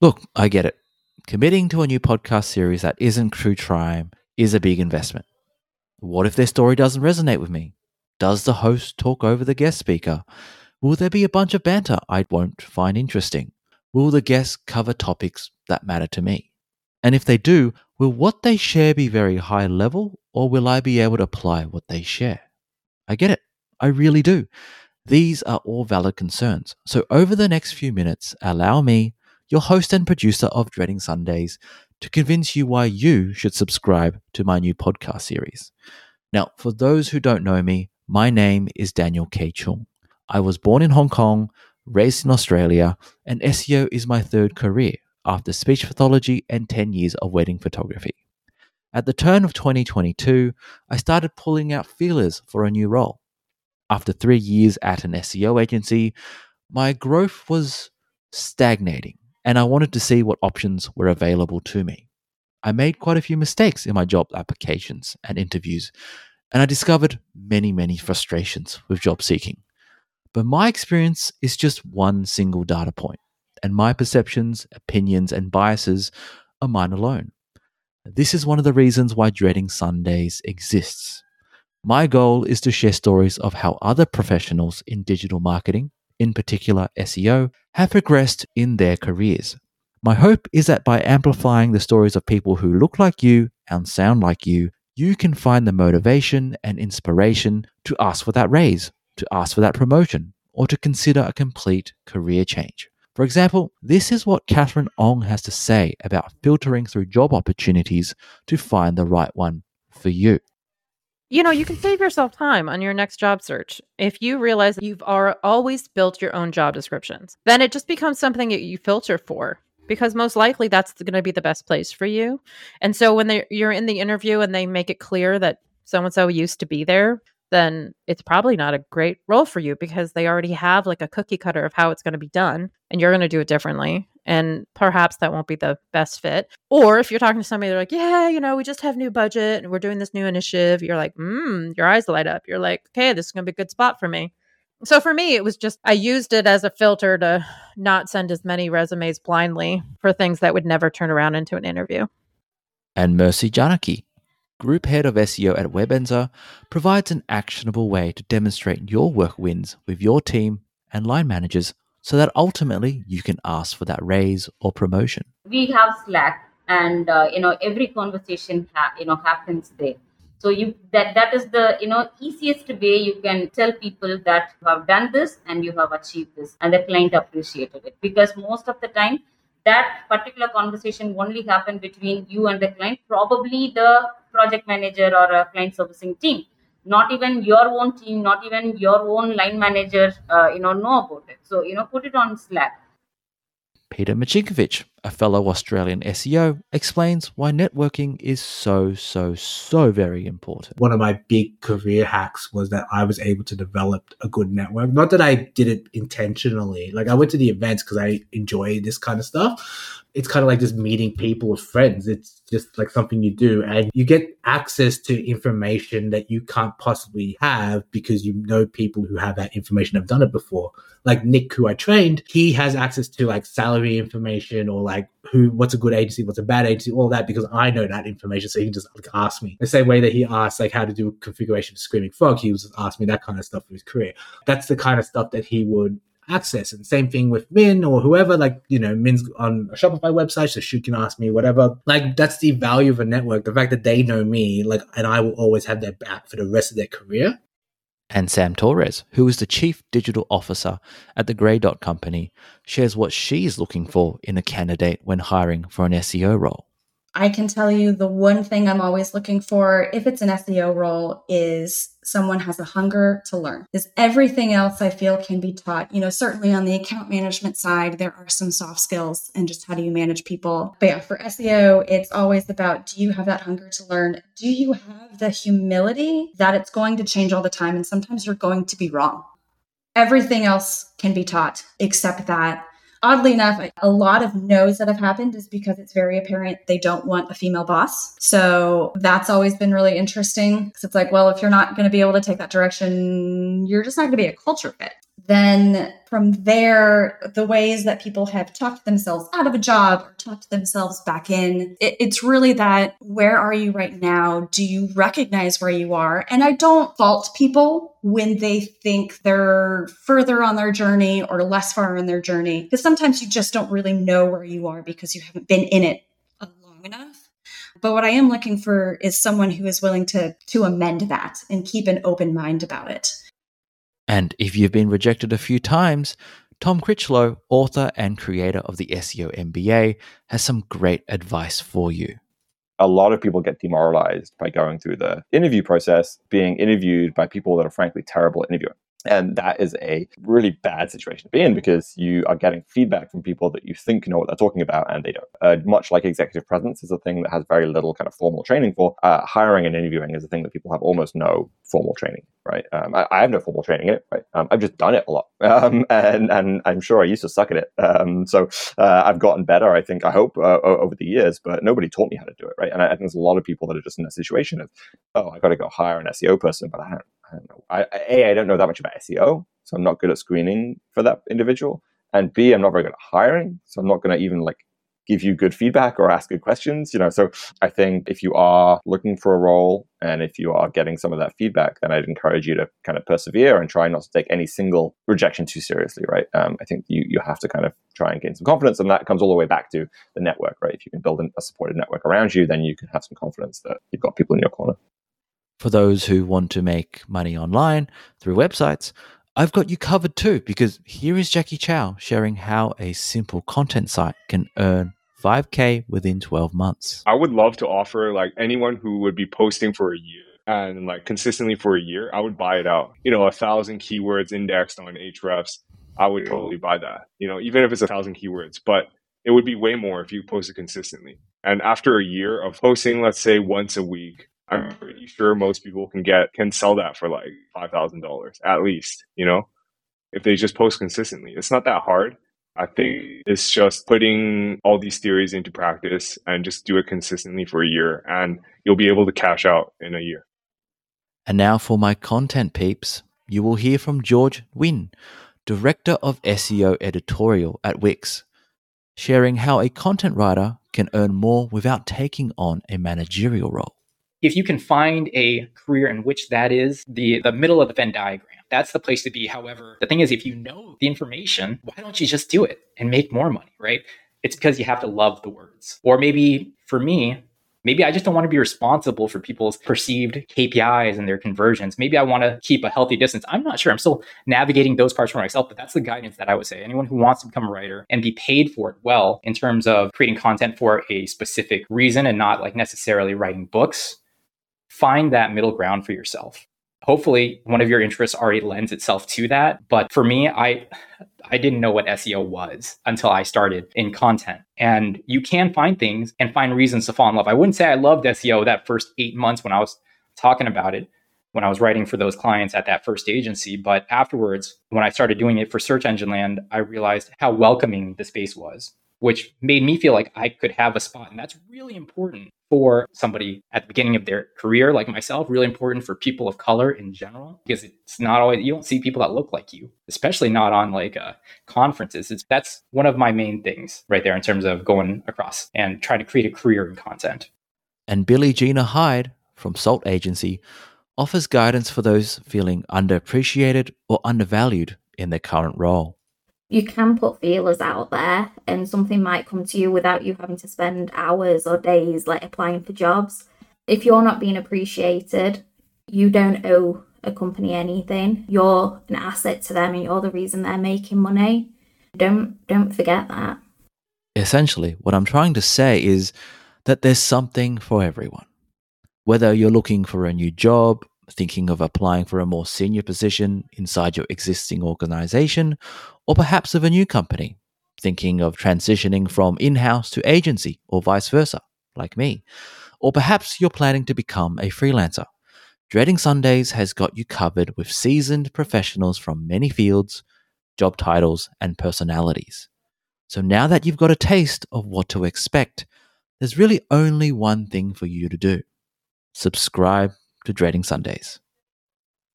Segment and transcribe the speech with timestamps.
[0.00, 0.76] Look, I get it.
[1.26, 5.26] Committing to a new podcast series that isn't true crime is a big investment.
[5.98, 7.74] What if their story doesn't resonate with me?
[8.20, 10.22] Does the host talk over the guest speaker?
[10.80, 13.50] Will there be a bunch of banter I won't find interesting?
[13.92, 16.52] Will the guests cover topics that matter to me?
[17.02, 20.78] And if they do, will what they share be very high level or will I
[20.78, 22.42] be able to apply what they share?
[23.08, 23.40] I get it.
[23.80, 24.46] I really do.
[25.06, 26.76] These are all valid concerns.
[26.86, 29.14] So, over the next few minutes, allow me,
[29.48, 31.58] your host and producer of Dreading Sundays,
[32.00, 35.72] to convince you why you should subscribe to my new podcast series.
[36.32, 39.50] Now, for those who don't know me, my name is Daniel K.
[39.50, 39.86] Cheung.
[40.28, 41.50] I was born in Hong Kong,
[41.86, 47.14] raised in Australia, and SEO is my third career after speech pathology and 10 years
[47.16, 48.14] of wedding photography.
[48.92, 50.52] At the turn of 2022,
[50.88, 53.20] I started pulling out feelers for a new role.
[53.90, 56.14] After three years at an SEO agency,
[56.70, 57.90] my growth was
[58.32, 62.06] stagnating, and I wanted to see what options were available to me.
[62.62, 65.90] I made quite a few mistakes in my job applications and interviews,
[66.52, 69.62] and I discovered many, many frustrations with job seeking.
[70.34, 73.20] But my experience is just one single data point,
[73.62, 76.12] and my perceptions, opinions, and biases
[76.60, 77.32] are mine alone.
[78.04, 81.22] This is one of the reasons why Dreading Sundays exists.
[81.82, 86.88] My goal is to share stories of how other professionals in digital marketing, in particular
[86.98, 89.56] SEO, have progressed in their careers.
[90.02, 93.88] My hope is that by amplifying the stories of people who look like you and
[93.88, 98.92] sound like you, you can find the motivation and inspiration to ask for that raise,
[99.16, 102.88] to ask for that promotion, or to consider a complete career change.
[103.14, 108.14] For example, this is what Catherine Ong has to say about filtering through job opportunities
[108.46, 110.38] to find the right one for you.
[111.30, 113.82] You know, you can save yourself time on your next job search.
[113.98, 118.18] If you realize you've are always built your own job descriptions, then it just becomes
[118.18, 121.92] something that you filter for because most likely that's going to be the best place
[121.92, 122.40] for you.
[122.80, 126.14] And so when you're in the interview and they make it clear that so and
[126.14, 127.20] so used to be there,
[127.50, 131.08] then it's probably not a great role for you because they already have like a
[131.08, 133.48] cookie cutter of how it's going to be done and you're going to do it
[133.48, 134.08] differently.
[134.28, 136.50] And perhaps that won't be the best fit.
[136.68, 139.10] Or if you're talking to somebody, they're like, yeah, you know, we just have new
[139.10, 140.82] budget and we're doing this new initiative.
[140.82, 142.42] You're like, hmm, your eyes light up.
[142.46, 144.34] You're like, okay, this is going to be a good spot for me.
[144.84, 148.30] So for me, it was just, I used it as a filter to not send
[148.30, 152.06] as many resumes blindly for things that would never turn around into an interview.
[152.94, 154.04] And Mercy Janaki,
[154.60, 156.28] Group Head of SEO at Webenza,
[156.68, 160.60] provides an actionable way to demonstrate your work wins with your team
[160.92, 165.24] and line managers so that ultimately you can ask for that raise or promotion.
[165.44, 169.94] We have Slack and uh, you know every conversation ha- you know happens there.
[170.38, 174.54] So you that that is the you know easiest way you can tell people that
[174.60, 177.96] you have done this and you have achieved this and the client appreciated it.
[178.00, 179.20] Because most of the time
[179.64, 185.26] that particular conversation only happened between you and the client probably the project manager or
[185.40, 186.44] a client servicing team
[186.84, 191.04] not even your own team not even your own line manager uh, you know know
[191.04, 191.38] about it.
[191.42, 192.80] So you know put it on slack.
[193.90, 200.80] Peter Machinkovich, a fellow Australian SEO, explains why networking is so, so, so very important.
[200.80, 204.52] One of my big career hacks was that I was able to develop a good
[204.52, 204.92] network.
[204.92, 206.90] Not that I did it intentionally.
[206.92, 210.04] Like I went to the events because I enjoy this kind of stuff.
[210.14, 212.08] It's kind of like just meeting people with friends.
[212.08, 216.76] It's just like something you do and you get access to information that you can't
[216.78, 220.72] possibly have because you know people who have that information have done it before
[221.04, 225.50] like nick who i trained he has access to like salary information or like who
[225.50, 228.48] what's a good agency what's a bad agency all that because i know that information
[228.48, 230.84] so he can just like ask me the same way that he asked like how
[230.84, 233.74] to do configuration for screaming frog he was just me that kind of stuff for
[233.74, 234.12] his career
[234.46, 236.72] that's the kind of stuff that he would access.
[236.72, 240.50] And same thing with Min or whoever, like, you know, Min's on a Shopify website,
[240.50, 241.76] so she can ask me whatever.
[241.86, 243.44] Like, that's the value of a network.
[243.44, 246.36] The fact that they know me, like, and I will always have their back for
[246.36, 247.38] the rest of their career.
[248.10, 250.80] And Sam Torres, who is the Chief Digital Officer
[251.14, 252.32] at the Gray Dot Company,
[252.64, 256.66] shares what she is looking for in a candidate when hiring for an SEO role.
[257.14, 260.74] I can tell you the one thing I'm always looking for, if it's an SEO
[260.74, 263.66] role, is someone has a hunger to learn.
[263.70, 265.92] Because everything else I feel can be taught.
[265.94, 269.66] You know, certainly on the account management side, there are some soft skills and just
[269.66, 270.76] how do you manage people.
[270.80, 274.22] But yeah, for SEO, it's always about do you have that hunger to learn?
[274.36, 277.76] Do you have the humility that it's going to change all the time?
[277.76, 279.24] And sometimes you're going to be wrong.
[279.96, 282.64] Everything else can be taught except that
[283.02, 286.78] oddly enough, a lot of no's that have happened is because it's very apparent they
[286.78, 288.14] don't want a female boss.
[288.18, 291.90] So that's always been really interesting because it's like, well, if you're not going to
[291.90, 294.92] be able to take that direction, you're just not going to be a culture fit.
[295.28, 300.14] Then from there, the ways that people have talked themselves out of a job or
[300.14, 304.48] talked themselves back in, it, it's really that where are you right now?
[304.50, 306.24] Do you recognize where you are?
[306.30, 311.74] And I don't fault people when they think they're further on their journey or less
[311.74, 315.14] far in their journey, because sometimes you just don't really know where you are because
[315.14, 316.04] you haven't been in it
[316.40, 317.28] long enough.
[317.80, 321.38] But what I am looking for is someone who is willing to to amend that
[321.50, 323.14] and keep an open mind about it.
[324.08, 326.16] And if you've been rejected a few times,
[326.60, 329.96] Tom Critchlow, author and creator of the SEO MBA,
[330.26, 332.16] has some great advice for you.
[332.80, 337.26] A lot of people get demoralized by going through the interview process, being interviewed by
[337.26, 338.74] people that are frankly terrible at interviewing.
[339.04, 343.10] And that is a really bad situation to be in because you are getting feedback
[343.10, 345.28] from people that you think know what they're talking about and they don't.
[345.40, 348.42] Uh, much like executive presence is a thing that has very little kind of formal
[348.42, 351.94] training for, uh, hiring and interviewing is a thing that people have almost no formal
[351.94, 352.64] training, right?
[352.72, 354.22] Um, I, I, have no formal training in it, right?
[354.34, 355.26] Um, I've just done it a lot.
[355.40, 357.72] Um, and, and I'm sure I used to suck at it.
[357.78, 361.64] Um, so uh, I've gotten better, I think, I hope, uh, over the years, but
[361.64, 362.72] nobody taught me how to do it, right?
[362.72, 364.60] And I, I think there's a lot of people that are just in that situation
[364.60, 364.68] of,
[365.14, 367.64] oh, I've got to go hire an SEO person, but I don't I don't know.
[367.70, 370.80] I, a, I don't know that much about SEO, so I'm not good at screening
[370.92, 371.82] for that individual.
[372.12, 374.64] And B, I'm not very good at hiring, so I'm not going to even like
[375.08, 376.92] give you good feedback or ask good questions.
[376.92, 377.30] You know, so
[377.62, 381.12] I think if you are looking for a role and if you are getting some
[381.12, 384.10] of that feedback, then I'd encourage you to kind of persevere and try not to
[384.10, 386.04] take any single rejection too seriously.
[386.08, 386.26] Right?
[386.34, 388.90] Um, I think you you have to kind of try and gain some confidence, and
[388.90, 390.56] that comes all the way back to the network.
[390.62, 390.74] Right?
[390.74, 393.60] If you can build a supported network around you, then you can have some confidence
[393.64, 394.74] that you've got people in your corner.
[395.58, 397.88] For those who want to make money online
[398.20, 398.92] through websites,
[399.34, 403.88] I've got you covered too, because here is Jackie Chu sharing how a simple content
[403.90, 407.02] site can earn 5K within 12 months.
[407.06, 410.86] I would love to offer like anyone who would be posting for a year and
[410.86, 412.94] like consistently for a year, I would buy it out.
[413.04, 415.58] You know, a thousand keywords indexed on Ahrefs,
[415.98, 417.02] I would totally buy that.
[417.18, 418.84] You know, even if it's a thousand keywords, but
[419.24, 421.18] it would be way more if you posted consistently.
[421.44, 425.62] And after a year of posting, let's say once a week, I'm pretty sure most
[425.62, 429.04] people can get can sell that for like five thousand dollars at least.
[429.16, 429.48] You know,
[430.12, 432.16] if they just post consistently, it's not that hard.
[432.58, 437.44] I think it's just putting all these theories into practice and just do it consistently
[437.44, 440.26] for a year, and you'll be able to cash out in a year.
[441.26, 444.90] And now for my content peeps, you will hear from George Nguyen,
[445.46, 448.24] Director of SEO Editorial at Wix,
[448.96, 453.78] sharing how a content writer can earn more without taking on a managerial role
[454.22, 457.74] if you can find a career in which that is the, the middle of the
[457.74, 459.26] Venn diagram, that's the place to be.
[459.26, 462.60] However, the thing is, if you know the information, why don't you just do it
[462.76, 463.82] and make more money, right?
[464.22, 465.78] It's because you have to love the words.
[465.82, 467.22] Or maybe for me,
[467.64, 471.78] maybe I just don't want to be responsible for people's perceived KPIs and their conversions.
[471.78, 473.24] Maybe I want to keep a healthy distance.
[473.28, 473.70] I'm not sure.
[473.70, 476.62] I'm still navigating those parts for myself, but that's the guidance that I would say.
[476.62, 479.66] Anyone who wants to become a writer and be paid for it well in terms
[479.66, 483.96] of creating content for a specific reason and not like necessarily writing books
[484.68, 486.46] find that middle ground for yourself.
[486.88, 489.60] Hopefully, one of your interests already lends itself to that.
[489.68, 490.66] But for me, I
[491.30, 494.40] I didn't know what SEO was until I started in content.
[494.56, 497.28] And you can find things and find reasons to fall in love.
[497.28, 499.76] I wouldn't say I loved SEO that first eight months when I was
[500.16, 500.88] talking about it,
[501.32, 503.58] when I was writing for those clients at that first agency.
[503.58, 507.96] But afterwards, when I started doing it for Search Engine Land, I realized how welcoming
[507.98, 511.10] the space was which made me feel like I could have a spot.
[511.10, 515.46] And that's really important for somebody at the beginning of their career, like myself, really
[515.46, 519.00] important for people of color in general, because it's not always, you don't see people
[519.02, 521.12] that look like you, especially not on like uh,
[521.46, 522.10] conferences.
[522.10, 525.82] It's, that's one of my main things right there in terms of going across and
[525.82, 527.30] trying to create a career in content.
[527.86, 530.40] And Billie Geena Hyde from Salt Agency
[530.96, 535.97] offers guidance for those feeling underappreciated or undervalued in their current role
[536.48, 540.36] you can put feelers out there and something might come to you without you having
[540.36, 543.24] to spend hours or days like applying for jobs.
[543.66, 545.44] If you're not being appreciated,
[545.86, 548.24] you don't owe a company anything.
[548.28, 551.50] You're an asset to them and you're the reason they're making money.
[551.96, 553.38] Don't don't forget that.
[554.16, 556.12] Essentially, what I'm trying to say is
[556.64, 558.26] that there's something for everyone.
[559.04, 563.44] Whether you're looking for a new job, thinking of applying for a more senior position
[563.52, 565.58] inside your existing organization,
[566.06, 567.38] or perhaps of a new company,
[567.80, 571.40] thinking of transitioning from in house to agency or vice versa,
[571.76, 572.24] like me.
[572.80, 575.06] Or perhaps you're planning to become a freelancer.
[575.70, 580.02] Dreading Sundays has got you covered with seasoned professionals from many fields,
[580.56, 582.48] job titles, and personalities.
[583.08, 585.66] So now that you've got a taste of what to expect,
[586.20, 588.42] there's really only one thing for you to do
[589.12, 589.92] subscribe
[590.28, 591.20] to Dreading Sundays.